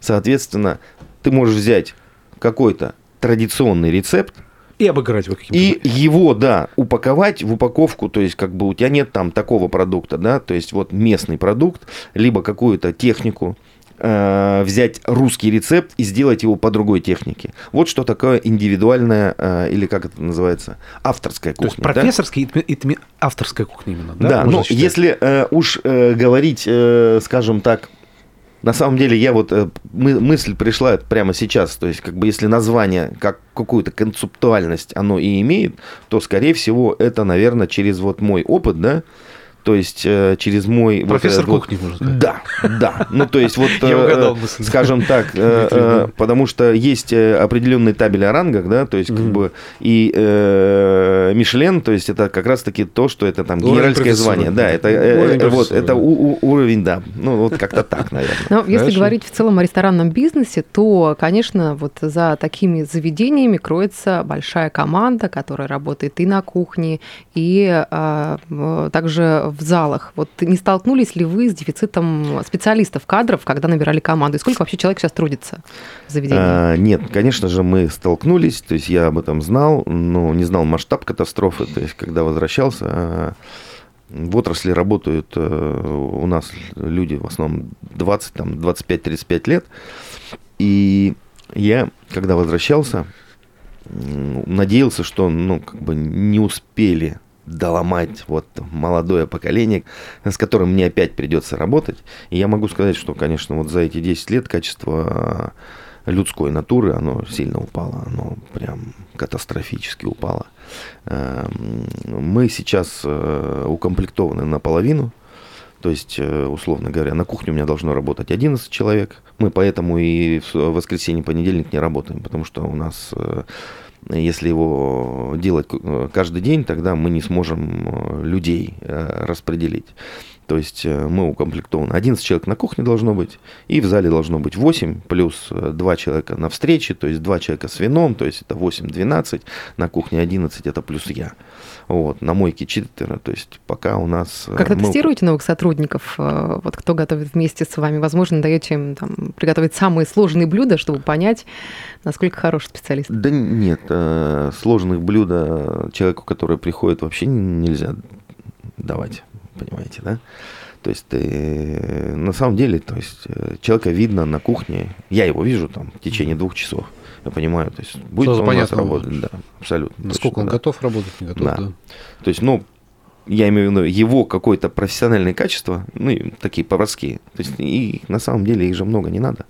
Соответственно, 0.00 0.78
ты 1.22 1.30
можешь 1.30 1.56
взять 1.56 1.94
какой-то 2.38 2.94
традиционный 3.20 3.90
рецепт, 3.90 4.34
и 4.80 4.86
обыграть 4.86 5.26
его 5.26 5.36
каким-то. 5.36 5.58
И 5.58 5.78
его, 5.86 6.32
да, 6.32 6.68
упаковать 6.74 7.42
в 7.42 7.52
упаковку, 7.52 8.08
то 8.08 8.20
есть 8.20 8.34
как 8.34 8.54
бы 8.54 8.66
у 8.66 8.72
тебя 8.72 8.88
нет 8.88 9.12
там 9.12 9.30
такого 9.30 9.68
продукта, 9.68 10.16
да, 10.16 10.40
то 10.40 10.54
есть 10.54 10.72
вот 10.72 10.90
местный 10.90 11.36
продукт, 11.36 11.82
либо 12.14 12.42
какую-то 12.42 12.94
технику, 12.94 13.58
э, 13.98 14.62
взять 14.64 15.02
русский 15.04 15.50
рецепт 15.50 15.92
и 15.98 16.02
сделать 16.02 16.42
его 16.42 16.56
по 16.56 16.70
другой 16.70 17.00
технике. 17.00 17.52
Вот 17.72 17.88
что 17.88 18.04
такое 18.04 18.38
индивидуальная, 18.38 19.34
э, 19.36 19.70
или 19.70 19.84
как 19.84 20.06
это 20.06 20.22
называется, 20.22 20.78
авторская 21.04 21.52
кухня. 21.52 21.68
То 21.68 21.74
есть 21.74 21.82
профессорская 21.82 22.48
да? 22.54 22.60
и, 22.60 22.78
авторская 23.20 23.66
кухня 23.66 23.92
именно, 23.92 24.14
да? 24.18 24.28
Да, 24.28 24.44
ну 24.44 24.62
если 24.70 25.14
э, 25.20 25.46
уж 25.50 25.78
э, 25.84 26.14
говорить, 26.14 26.64
э, 26.66 27.20
скажем 27.22 27.60
так, 27.60 27.90
на 28.62 28.72
самом 28.72 28.98
деле, 28.98 29.16
я 29.16 29.32
вот 29.32 29.52
э, 29.52 29.68
мы, 29.92 30.20
мысль 30.20 30.54
пришла 30.54 30.96
прямо 30.98 31.32
сейчас. 31.32 31.76
То 31.76 31.86
есть, 31.86 32.00
как 32.00 32.14
бы 32.14 32.26
если 32.26 32.46
название 32.46 33.12
как 33.18 33.40
какую-то 33.54 33.90
концептуальность 33.90 34.94
оно 34.96 35.18
и 35.18 35.40
имеет, 35.40 35.76
то, 36.08 36.20
скорее 36.20 36.52
всего, 36.54 36.94
это, 36.98 37.24
наверное, 37.24 37.66
через 37.66 38.00
вот 38.00 38.20
мой 38.20 38.42
опыт, 38.42 38.80
да, 38.80 39.02
то 39.62 39.74
есть 39.74 40.02
э, 40.04 40.36
через 40.38 40.66
мой... 40.66 41.04
Профессор 41.06 41.44
вот, 41.46 41.62
кухни, 41.62 41.78
можно 41.80 41.96
сказать. 41.96 42.18
Да, 42.18 42.42
да. 42.62 43.06
Ну, 43.10 43.26
то 43.26 43.38
есть 43.38 43.56
вот, 43.56 43.70
э, 43.82 44.34
скажем 44.60 45.02
так, 45.02 45.28
э, 45.34 46.08
потому 46.16 46.46
что 46.46 46.72
есть 46.72 47.12
определенный 47.12 47.92
табель 47.92 48.24
о 48.24 48.32
рангах, 48.32 48.68
да, 48.68 48.86
то 48.86 48.96
есть 48.96 49.14
как 49.14 49.26
бы 49.26 49.52
и 49.80 50.10
Мишлен, 51.34 51.80
то 51.82 51.92
есть 51.92 52.08
это 52.08 52.28
как 52.28 52.46
раз-таки 52.46 52.84
то, 52.84 53.08
что 53.08 53.26
это 53.26 53.44
там 53.44 53.60
генеральское 53.60 54.14
звание. 54.14 54.50
Да, 54.50 54.68
это 54.68 55.48
вот, 55.50 55.72
это 55.72 55.94
уровень, 55.94 56.84
да. 56.84 57.02
Ну, 57.16 57.36
вот 57.36 57.58
как-то 57.58 57.82
так, 57.82 58.12
наверное. 58.12 58.36
Но 58.48 58.64
если 58.66 58.90
говорить 58.92 59.24
в 59.24 59.30
целом 59.30 59.58
о 59.58 59.62
ресторанном 59.62 60.10
бизнесе, 60.10 60.62
то, 60.62 61.16
конечно, 61.18 61.74
вот 61.74 61.98
за 62.00 62.36
такими 62.40 62.82
заведениями 62.82 63.56
кроется 63.56 64.22
большая 64.24 64.70
команда, 64.70 65.28
которая 65.28 65.68
работает 65.68 66.20
и 66.20 66.26
на 66.26 66.42
кухне, 66.42 67.00
и 67.34 67.84
также 68.92 69.49
в 69.50 69.60
залах. 69.60 70.12
Вот 70.16 70.28
не 70.40 70.56
столкнулись 70.56 71.16
ли 71.16 71.24
вы 71.24 71.50
с 71.50 71.54
дефицитом 71.54 72.40
специалистов, 72.46 73.06
кадров, 73.06 73.44
когда 73.44 73.68
набирали 73.68 74.00
команду? 74.00 74.36
И 74.36 74.40
сколько 74.40 74.60
вообще 74.60 74.76
человек 74.76 75.00
сейчас 75.00 75.12
трудится 75.12 75.62
в 76.08 76.12
заведении? 76.12 76.42
А, 76.42 76.76
нет, 76.76 77.02
конечно 77.12 77.48
же, 77.48 77.62
мы 77.62 77.88
столкнулись, 77.88 78.60
то 78.62 78.74
есть 78.74 78.88
я 78.88 79.06
об 79.06 79.18
этом 79.18 79.42
знал, 79.42 79.82
но 79.86 80.34
не 80.34 80.44
знал 80.44 80.64
масштаб 80.64 81.04
катастрофы, 81.04 81.66
то 81.66 81.80
есть 81.80 81.94
когда 81.94 82.24
возвращался, 82.24 82.84
а, 82.88 83.32
в 84.10 84.36
отрасли 84.36 84.72
работают 84.72 85.32
э, 85.36 85.40
у 85.40 86.26
нас 86.26 86.50
люди 86.74 87.14
в 87.14 87.26
основном 87.26 87.70
20, 87.94 88.32
там, 88.32 88.52
25-35 88.54 89.42
лет. 89.48 89.66
И 90.58 91.14
я, 91.54 91.90
когда 92.10 92.34
возвращался, 92.34 93.06
надеялся, 93.86 95.04
что 95.04 95.28
ну, 95.28 95.60
как 95.60 95.80
бы 95.80 95.94
не 95.94 96.40
успели 96.40 97.18
доломать 97.50 98.24
вот 98.28 98.46
молодое 98.70 99.26
поколение, 99.26 99.84
с 100.24 100.38
которым 100.38 100.72
мне 100.72 100.86
опять 100.86 101.16
придется 101.16 101.56
работать. 101.56 101.98
И 102.30 102.38
я 102.38 102.48
могу 102.48 102.68
сказать, 102.68 102.96
что, 102.96 103.14
конечно, 103.14 103.56
вот 103.56 103.70
за 103.70 103.80
эти 103.80 104.00
10 104.00 104.30
лет 104.30 104.48
качество 104.48 105.52
людской 106.06 106.50
натуры, 106.50 106.92
оно 106.92 107.24
сильно 107.28 107.58
упало, 107.58 108.04
оно 108.06 108.36
прям 108.52 108.94
катастрофически 109.16 110.06
упало. 110.06 110.46
Эм, 111.06 111.86
мы 112.06 112.48
сейчас 112.48 113.02
э, 113.04 113.66
укомплектованы 113.68 114.44
наполовину, 114.44 115.12
то 115.80 115.90
есть, 115.90 116.16
э, 116.18 116.46
условно 116.46 116.90
говоря, 116.90 117.14
на 117.14 117.24
кухне 117.24 117.52
у 117.52 117.54
меня 117.54 117.66
должно 117.66 117.94
работать 117.94 118.30
11 118.30 118.70
человек. 118.70 119.22
Мы 119.38 119.50
поэтому 119.50 119.98
и 119.98 120.40
в 120.40 120.54
воскресенье, 120.54 121.22
понедельник 121.22 121.72
не 121.72 121.78
работаем, 121.78 122.20
потому 122.20 122.44
что 122.44 122.62
у 122.62 122.74
нас 122.74 123.10
э, 123.12 123.42
если 124.08 124.48
его 124.48 125.34
делать 125.36 125.66
э, 125.72 126.08
каждый 126.12 126.40
день, 126.40 126.64
тогда 126.64 126.94
мы 126.94 127.10
не 127.10 127.20
сможем 127.20 127.88
э, 127.88 128.24
людей 128.24 128.74
э, 128.80 129.24
распределить. 129.26 129.86
То 130.50 130.56
есть 130.56 130.84
мы 130.84 131.28
укомплектованы. 131.28 131.92
11 131.92 132.24
человек 132.24 132.48
на 132.48 132.56
кухне 132.56 132.82
должно 132.82 133.14
быть, 133.14 133.38
и 133.68 133.80
в 133.80 133.86
зале 133.86 134.10
должно 134.10 134.40
быть 134.40 134.56
8, 134.56 135.00
плюс 135.06 135.46
2 135.50 135.96
человека 135.96 136.34
на 136.36 136.48
встрече, 136.48 136.94
то 136.94 137.06
есть 137.06 137.22
2 137.22 137.38
человека 137.38 137.68
с 137.68 137.78
вином, 137.78 138.16
то 138.16 138.24
есть 138.24 138.42
это 138.42 138.56
8-12, 138.56 139.42
на 139.76 139.88
кухне 139.88 140.20
11 140.20 140.66
это 140.66 140.82
плюс 140.82 141.06
я. 141.06 141.34
Вот, 141.86 142.20
на 142.20 142.34
мойке 142.34 142.66
4, 142.66 143.18
то 143.18 143.30
есть 143.30 143.60
пока 143.68 143.96
у 143.96 144.08
нас... 144.08 144.46
Э, 144.48 144.56
Как-то 144.56 144.74
мы... 144.74 144.82
тестируете 144.82 145.24
новых 145.24 145.42
сотрудников, 145.42 146.16
э, 146.18 146.60
вот 146.64 146.76
кто 146.76 146.94
готовит 146.94 147.34
вместе 147.34 147.64
с 147.64 147.76
вами? 147.76 147.98
Возможно, 147.98 148.42
даете 148.42 148.74
им 148.74 148.96
там, 148.96 149.32
приготовить 149.36 149.74
самые 149.74 150.04
сложные 150.04 150.48
блюда, 150.48 150.78
чтобы 150.78 150.98
понять, 150.98 151.46
насколько 152.02 152.40
хороший 152.40 152.66
специалист? 152.66 153.08
Да 153.08 153.30
нет, 153.30 153.82
э, 153.88 154.50
сложных 154.60 155.00
блюда 155.00 155.90
человеку, 155.92 156.24
который 156.24 156.58
приходит, 156.58 157.02
вообще 157.02 157.26
нельзя 157.26 157.94
давать, 158.76 159.22
понимаете, 159.64 160.00
да? 160.02 160.18
То 160.82 160.90
есть 160.90 161.04
ты, 161.08 162.14
на 162.16 162.32
самом 162.32 162.56
деле, 162.56 162.78
то 162.78 162.96
есть 162.96 163.26
человека 163.60 163.90
видно 163.90 164.24
на 164.24 164.40
кухне, 164.40 164.94
я 165.10 165.26
его 165.26 165.44
вижу 165.44 165.68
там 165.68 165.92
в 165.94 166.00
течение 166.00 166.34
двух 166.34 166.54
часов 166.54 166.86
я 167.24 167.30
понимаю, 167.30 167.70
то 167.70 167.82
есть 167.82 167.96
будет 167.96 168.26
Сразу 168.26 168.40
он 168.40 168.46
понятно, 168.46 168.76
у 168.76 168.80
нас 168.80 168.88
работать, 168.88 169.20
да, 169.20 169.28
абсолютно. 169.60 170.06
Насколько 170.06 170.36
точно, 170.36 170.40
он 170.40 170.46
да. 170.46 170.52
готов 170.52 170.82
работать, 170.82 171.20
не 171.20 171.26
готов, 171.26 171.44
да. 171.44 171.56
да. 171.56 171.72
То 172.22 172.28
есть, 172.28 172.42
ну, 172.42 172.62
я 173.26 173.48
имею 173.48 173.68
в 173.68 173.72
виду 173.72 173.82
его 173.82 174.24
какое-то 174.24 174.68
профессиональное 174.68 175.34
качество, 175.34 175.84
ну, 175.94 176.12
такие 176.40 176.64
поварские. 176.64 177.18
То 177.34 177.42
есть, 177.42 177.54
и 177.58 178.02
на 178.08 178.18
самом 178.18 178.44
деле 178.44 178.68
их 178.68 178.74
же 178.74 178.84
много 178.84 179.10
не 179.10 179.20
надо. 179.20 179.44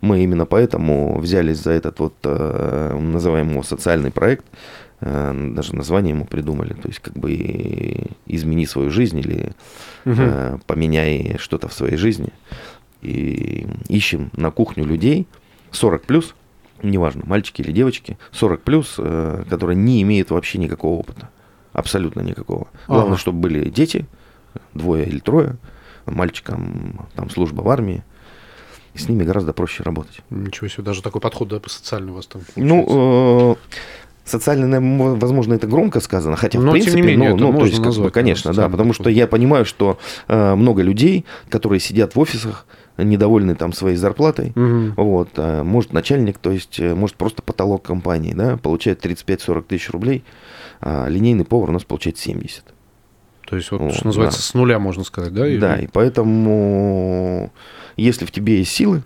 Мы 0.00 0.24
именно 0.24 0.44
поэтому 0.46 1.18
взялись 1.18 1.58
за 1.58 1.70
этот 1.70 1.98
вот, 2.00 2.14
э, 2.24 2.98
называем 3.00 3.50
его 3.50 3.62
социальный 3.62 4.10
проект, 4.10 4.44
э, 4.44 4.54
даже 5.00 5.74
название 5.74 6.14
ему 6.14 6.24
придумали, 6.24 6.72
то 6.72 6.88
есть 6.88 7.00
как 7.00 7.14
бы 7.14 8.08
измени 8.26 8.66
свою 8.66 8.90
жизнь 8.90 9.18
или 9.18 9.52
угу. 10.04 10.60
поменяй 10.66 11.36
что-то 11.38 11.68
в 11.68 11.74
своей 11.74 11.96
жизни. 11.96 12.30
И 13.02 13.66
ищем 13.88 14.30
на 14.36 14.50
кухню 14.50 14.84
людей 14.84 15.26
40 15.70 16.02
плюс, 16.02 16.34
неважно, 16.82 17.22
мальчики 17.26 17.60
или 17.60 17.72
девочки, 17.72 18.18
40 18.32 18.62
плюс, 18.62 18.94
э, 18.98 19.44
которые 19.48 19.76
не 19.76 20.02
имеют 20.02 20.30
вообще 20.30 20.58
никакого 20.58 20.98
опыта. 20.98 21.28
Абсолютно 21.72 22.20
никакого. 22.20 22.68
Главное, 22.86 23.12
ага. 23.12 23.18
чтобы 23.18 23.40
были 23.40 23.68
дети, 23.68 24.06
двое 24.72 25.06
или 25.06 25.18
трое, 25.18 25.56
мальчикам 26.06 27.06
там 27.14 27.28
служба 27.30 27.62
в 27.62 27.68
армии. 27.68 28.02
И 28.94 28.98
с 28.98 29.10
ними 29.10 29.24
гораздо 29.24 29.52
проще 29.52 29.82
работать. 29.82 30.22
Ничего 30.30 30.68
себе, 30.68 30.82
даже 30.82 31.02
такой 31.02 31.20
подход, 31.20 31.48
да, 31.48 31.60
социальный 31.66 32.12
у 32.12 32.14
вас 32.14 32.26
там. 32.26 32.40
Ну, 32.56 33.52
э, 33.52 33.56
социально, 34.26 34.80
возможно, 35.16 35.54
это 35.54 35.66
громко 35.66 36.00
сказано, 36.00 36.36
хотя, 36.36 36.58
Но, 36.58 36.70
в 36.70 36.72
принципе, 36.72 37.00
менее, 37.00 37.34
ну, 37.34 37.52
ну 37.52 37.58
то 37.58 37.66
есть, 37.66 37.78
назвать, 37.78 38.12
конечно, 38.12 38.52
да, 38.52 38.68
потому 38.68 38.92
что 38.92 39.08
я 39.08 39.26
понимаю, 39.26 39.64
что 39.64 39.98
э, 40.28 40.54
много 40.54 40.82
людей, 40.82 41.24
которые 41.48 41.80
сидят 41.80 42.14
в 42.14 42.20
офисах, 42.20 42.66
недовольны 42.98 43.54
там 43.54 43.72
своей 43.72 43.96
зарплатой, 43.96 44.52
угу. 44.56 44.92
вот, 44.96 45.28
а 45.36 45.62
может 45.62 45.92
начальник, 45.92 46.38
то 46.38 46.50
есть, 46.50 46.80
э, 46.80 46.94
может 46.94 47.16
просто 47.16 47.42
потолок 47.42 47.82
компании, 47.82 48.32
да, 48.34 48.56
получает 48.56 49.04
35-40 49.04 49.62
тысяч 49.62 49.90
рублей, 49.90 50.24
а 50.80 51.06
линейный 51.08 51.44
повар 51.44 51.70
у 51.70 51.72
нас 51.72 51.84
получает 51.84 52.18
70. 52.18 52.64
То 53.48 53.56
есть, 53.56 53.70
вот, 53.70 53.80
вот 53.80 53.94
что 53.94 54.06
называется, 54.06 54.40
да. 54.40 54.44
с 54.44 54.54
нуля, 54.54 54.78
можно 54.78 55.04
сказать, 55.04 55.32
да? 55.32 55.46
Или... 55.46 55.58
Да, 55.58 55.76
и 55.76 55.86
поэтому, 55.86 57.52
если 57.96 58.24
в 58.24 58.32
тебе 58.32 58.58
есть 58.58 58.72
силы. 58.72 59.02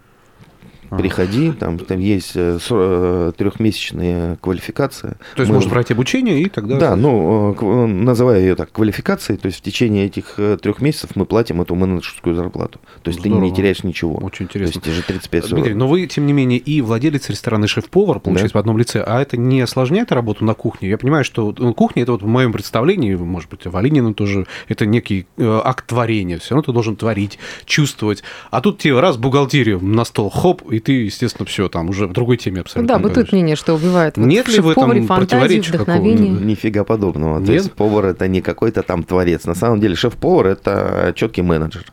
Приходи, 0.90 1.52
там, 1.52 1.78
там 1.78 1.98
есть 1.98 2.32
э, 2.34 2.58
э, 2.68 3.32
трехмесячная 3.36 4.36
квалификация. 4.36 5.16
То 5.36 5.42
есть 5.42 5.50
Мы... 5.50 5.56
можно 5.56 5.70
пройти 5.70 5.94
обучение 5.94 6.42
и 6.42 6.48
тогда... 6.48 6.78
Да, 6.78 6.96
ну, 6.96 7.86
называя 7.86 8.40
ее 8.40 8.54
так, 8.54 8.72
квалификацией, 8.72 9.38
то 9.38 9.46
есть 9.46 9.58
в 9.58 9.62
течение 9.62 10.06
этих 10.06 10.38
трех 10.62 10.80
месяцев 10.80 11.10
мы 11.14 11.24
платим 11.26 11.60
эту 11.60 11.74
менеджерскую 11.74 12.34
зарплату. 12.34 12.80
То 13.02 13.08
есть 13.08 13.20
Здорово. 13.20 13.40
ты 13.40 13.50
не 13.50 13.54
теряешь 13.54 13.84
ничего. 13.84 14.16
Очень 14.16 14.46
интересно. 14.46 14.80
То 14.80 14.88
есть 14.88 15.00
же 15.00 15.06
35 15.06 15.44
40. 15.44 15.54
Дмитрий, 15.54 15.74
но 15.74 15.88
вы, 15.88 16.06
тем 16.06 16.26
не 16.26 16.32
менее, 16.32 16.58
и 16.58 16.80
владелец 16.80 17.28
ресторана, 17.30 17.64
и 17.64 17.68
шеф-повар, 17.68 18.20
получается, 18.20 18.54
да. 18.54 18.58
в 18.58 18.60
одном 18.60 18.78
лице. 18.78 19.02
А 19.06 19.20
это 19.20 19.36
не 19.36 19.60
осложняет 19.60 20.12
работу 20.12 20.44
на 20.44 20.54
кухне? 20.54 20.88
Я 20.88 20.98
понимаю, 20.98 21.24
что 21.24 21.54
ну, 21.56 21.72
кухня, 21.74 22.02
это 22.02 22.12
вот 22.12 22.22
в 22.22 22.26
моем 22.26 22.52
представлении, 22.52 23.14
может 23.14 23.50
быть, 23.50 23.64
в 23.64 23.76
Алинином 23.76 24.14
тоже, 24.14 24.46
это 24.68 24.86
некий 24.86 25.26
э, 25.36 25.60
акт 25.64 25.86
творения. 25.86 26.38
Все 26.38 26.54
равно 26.54 26.64
ты 26.64 26.72
должен 26.72 26.96
творить, 26.96 27.38
чувствовать. 27.64 28.22
А 28.50 28.60
тут 28.60 28.78
тебе 28.78 28.98
раз 28.98 29.16
бухгалтерию 29.16 29.80
на 29.80 30.04
стол, 30.04 30.30
хоп, 30.30 30.62
и 30.70 30.79
ты, 30.80 31.04
естественно, 31.04 31.46
все 31.46 31.68
там 31.68 31.90
уже 31.90 32.06
в 32.06 32.12
другой 32.12 32.36
теме 32.36 32.62
абсолютно. 32.62 32.94
Да, 32.94 33.00
бытует 33.00 33.32
мнение, 33.32 33.56
что 33.56 33.74
убивает 33.74 34.16
вот 34.16 34.26
Нет 34.26 34.48
ли 34.48 34.60
в 34.60 34.68
этом 34.68 35.06
противоречия 35.06 35.72
вдохновения? 35.72 36.30
Нифига 36.30 36.84
подобного. 36.84 37.38
Нет? 37.38 37.46
То 37.46 37.52
есть 37.52 37.72
повар 37.72 38.06
это 38.06 38.28
не 38.28 38.40
какой-то 38.40 38.82
там 38.82 39.02
творец. 39.02 39.44
На 39.44 39.54
самом 39.54 39.80
деле 39.80 39.94
шеф-повар 39.94 40.48
это 40.48 41.12
четкий 41.16 41.42
менеджер. 41.42 41.92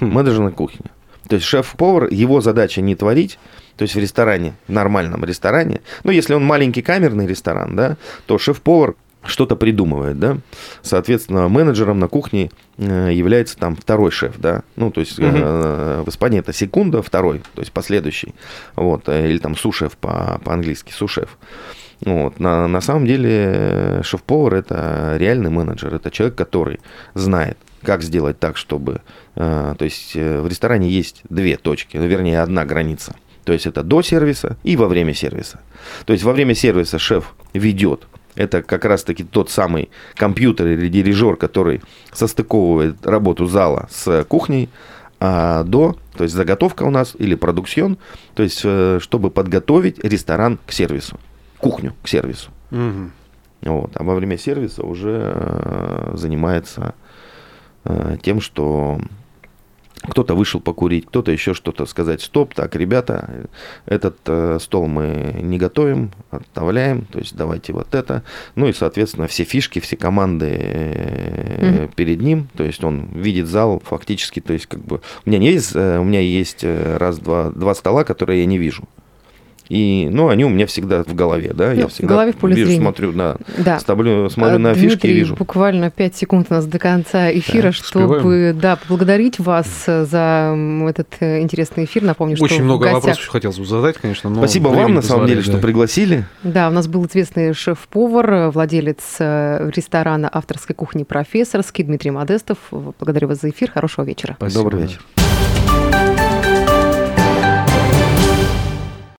Хм. 0.00 0.06
Менеджер 0.06 0.40
на 0.40 0.52
кухне. 0.52 0.90
То 1.28 1.36
есть 1.36 1.46
шеф-повар, 1.46 2.08
его 2.10 2.40
задача 2.40 2.80
не 2.80 2.94
творить, 2.94 3.38
то 3.76 3.82
есть 3.82 3.94
в 3.94 3.98
ресторане, 3.98 4.54
в 4.68 4.72
нормальном 4.72 5.24
ресторане, 5.24 5.80
ну, 6.04 6.10
если 6.10 6.34
он 6.34 6.44
маленький 6.44 6.82
камерный 6.82 7.26
ресторан, 7.26 7.74
да, 7.76 7.96
то 8.26 8.38
шеф-повар 8.38 8.94
что-то 9.28 9.56
придумывает, 9.56 10.18
да. 10.18 10.38
Соответственно, 10.82 11.48
менеджером 11.48 11.98
на 11.98 12.08
кухне 12.08 12.50
э, 12.78 13.10
является 13.12 13.56
там 13.56 13.76
второй 13.76 14.10
шеф, 14.10 14.34
да. 14.38 14.62
Ну, 14.76 14.90
то 14.90 15.00
есть 15.00 15.18
угу. 15.18 15.28
в 15.28 16.04
Испании 16.08 16.40
это 16.40 16.52
секунда, 16.52 17.02
второй, 17.02 17.42
то 17.54 17.60
есть 17.60 17.72
последующий. 17.72 18.34
Вот, 18.74 19.08
э, 19.08 19.30
или 19.30 19.38
там 19.38 19.56
сушеф 19.56 19.96
по- 19.96 20.40
по-английски, 20.44 20.92
сушеф. 20.92 21.38
Вот. 22.04 22.40
На, 22.40 22.68
на 22.68 22.80
самом 22.80 23.06
деле 23.06 24.00
шеф-повар 24.02 24.54
это 24.54 25.16
реальный 25.18 25.50
менеджер, 25.50 25.94
это 25.94 26.10
человек, 26.10 26.36
который 26.36 26.80
знает, 27.14 27.56
как 27.82 28.02
сделать 28.02 28.38
так, 28.38 28.56
чтобы... 28.56 29.00
то 29.34 29.76
есть 29.80 30.14
в 30.14 30.46
ресторане 30.46 30.90
есть 30.90 31.22
две 31.30 31.56
точки, 31.56 31.96
ну, 31.96 32.06
вернее, 32.06 32.42
одна 32.42 32.66
граница. 32.66 33.16
То 33.44 33.52
есть 33.52 33.66
это 33.66 33.82
до 33.82 34.02
сервиса 34.02 34.56
и 34.64 34.76
во 34.76 34.88
время 34.88 35.14
сервиса. 35.14 35.60
То 36.04 36.12
есть 36.12 36.24
во 36.24 36.32
время 36.32 36.54
сервиса 36.54 36.98
шеф 36.98 37.34
ведет 37.54 38.06
это 38.36 38.62
как 38.62 38.84
раз-таки 38.84 39.24
тот 39.24 39.50
самый 39.50 39.90
компьютер 40.14 40.68
или 40.68 40.88
дирижер, 40.88 41.36
который 41.36 41.82
состыковывает 42.12 43.04
работу 43.04 43.46
зала 43.46 43.88
с 43.90 44.24
кухней, 44.24 44.68
а 45.18 45.64
до, 45.64 45.96
то 46.16 46.24
есть 46.24 46.34
заготовка 46.34 46.82
у 46.82 46.90
нас 46.90 47.14
или 47.18 47.34
продукцион, 47.34 47.98
то 48.34 48.42
есть 48.42 48.60
э, 48.64 48.98
чтобы 49.00 49.30
подготовить 49.30 50.02
ресторан 50.04 50.58
к 50.66 50.72
сервису, 50.72 51.18
кухню 51.58 51.94
к 52.02 52.08
сервису. 52.08 52.50
Угу. 52.70 53.10
Вот. 53.62 53.90
А 53.94 54.04
во 54.04 54.14
время 54.14 54.36
сервиса 54.36 54.84
уже 54.84 55.32
э, 55.34 56.10
занимается 56.14 56.94
э, 57.84 58.18
тем, 58.22 58.40
что 58.40 59.00
кто-то 60.08 60.34
вышел 60.34 60.60
покурить, 60.60 61.06
кто-то 61.06 61.32
еще 61.32 61.54
что-то 61.54 61.86
сказать. 61.86 62.22
Стоп, 62.22 62.54
так, 62.54 62.74
ребята, 62.76 63.48
этот 63.86 64.18
э, 64.26 64.58
стол 64.60 64.86
мы 64.86 65.36
не 65.40 65.58
готовим, 65.58 66.10
отставляем, 66.30 67.04
то 67.06 67.18
есть 67.18 67.36
давайте 67.36 67.72
вот 67.72 67.94
это. 67.94 68.22
Ну 68.54 68.68
и, 68.68 68.72
соответственно, 68.72 69.26
все 69.26 69.44
фишки, 69.44 69.78
все 69.78 69.96
команды 69.96 70.46
э, 70.46 71.86
mm-hmm. 71.86 71.94
перед 71.94 72.20
ним, 72.20 72.48
то 72.56 72.64
есть 72.64 72.82
он 72.84 73.08
видит 73.14 73.46
зал 73.46 73.82
фактически, 73.84 74.40
то 74.40 74.52
есть 74.52 74.66
как 74.66 74.80
бы... 74.84 75.00
У 75.24 75.30
меня 75.30 75.50
есть, 75.50 75.72
э, 75.74 75.98
у 75.98 76.04
меня 76.04 76.20
есть 76.20 76.60
э, 76.62 76.96
раз-два 76.96 77.50
два 77.50 77.74
стола, 77.74 78.04
которые 78.04 78.40
я 78.40 78.46
не 78.46 78.58
вижу. 78.58 78.84
И, 79.68 80.08
ну, 80.10 80.28
они 80.28 80.44
у 80.44 80.48
меня 80.48 80.66
всегда 80.66 81.02
в 81.02 81.14
голове, 81.14 81.52
да, 81.52 81.70
ну, 81.70 81.80
я 81.80 81.88
всегда 81.88 82.06
в 82.06 82.10
голове 82.10 82.32
в 82.32 82.36
поле 82.36 82.54
вижу, 82.54 82.68
зрения. 82.68 82.82
смотрю, 82.82 83.12
да, 83.12 83.36
да. 83.58 83.78
Ставлю, 83.80 84.30
смотрю 84.30 84.56
а, 84.56 84.58
на 84.58 84.72
Дмитрий, 84.74 84.90
фишки 84.90 85.06
и 85.06 85.12
вижу. 85.12 85.34
буквально 85.34 85.90
5 85.90 86.16
секунд 86.16 86.46
у 86.50 86.54
нас 86.54 86.66
до 86.66 86.78
конца 86.78 87.32
эфира, 87.32 87.68
да, 87.68 87.72
чтобы, 87.72 88.16
успеваем. 88.16 88.58
да, 88.58 88.76
поблагодарить 88.76 89.38
вас 89.40 89.66
за 89.86 90.56
этот 90.88 91.08
э, 91.20 91.40
интересный 91.40 91.84
эфир. 91.84 92.04
Напомню, 92.04 92.34
Очень 92.34 92.46
что 92.46 92.54
Очень 92.54 92.64
много 92.64 92.84
гостях... 92.84 93.02
вопросов 93.02 93.28
хотелось 93.28 93.58
бы 93.58 93.66
задать, 93.66 93.96
конечно, 93.98 94.30
но 94.30 94.38
Спасибо 94.38 94.68
вам, 94.68 94.94
на 94.94 95.02
самом 95.02 95.26
деле, 95.26 95.42
да. 95.42 95.50
что 95.50 95.58
пригласили. 95.58 96.24
Да, 96.42 96.68
у 96.68 96.72
нас 96.72 96.86
был 96.86 97.04
известный 97.06 97.52
шеф-повар, 97.52 98.50
владелец 98.50 99.16
э, 99.18 99.70
ресторана 99.74 100.30
авторской 100.32 100.74
кухни 100.76 101.02
«Профессорский» 101.02 101.84
Дмитрий 101.84 102.10
Модестов. 102.10 102.58
Благодарю 102.70 103.28
вас 103.28 103.40
за 103.40 103.50
эфир, 103.50 103.70
хорошего 103.70 104.04
вечера. 104.04 104.34
Спасибо. 104.38 104.62
Добрый 104.62 104.82
вечер. 104.82 105.00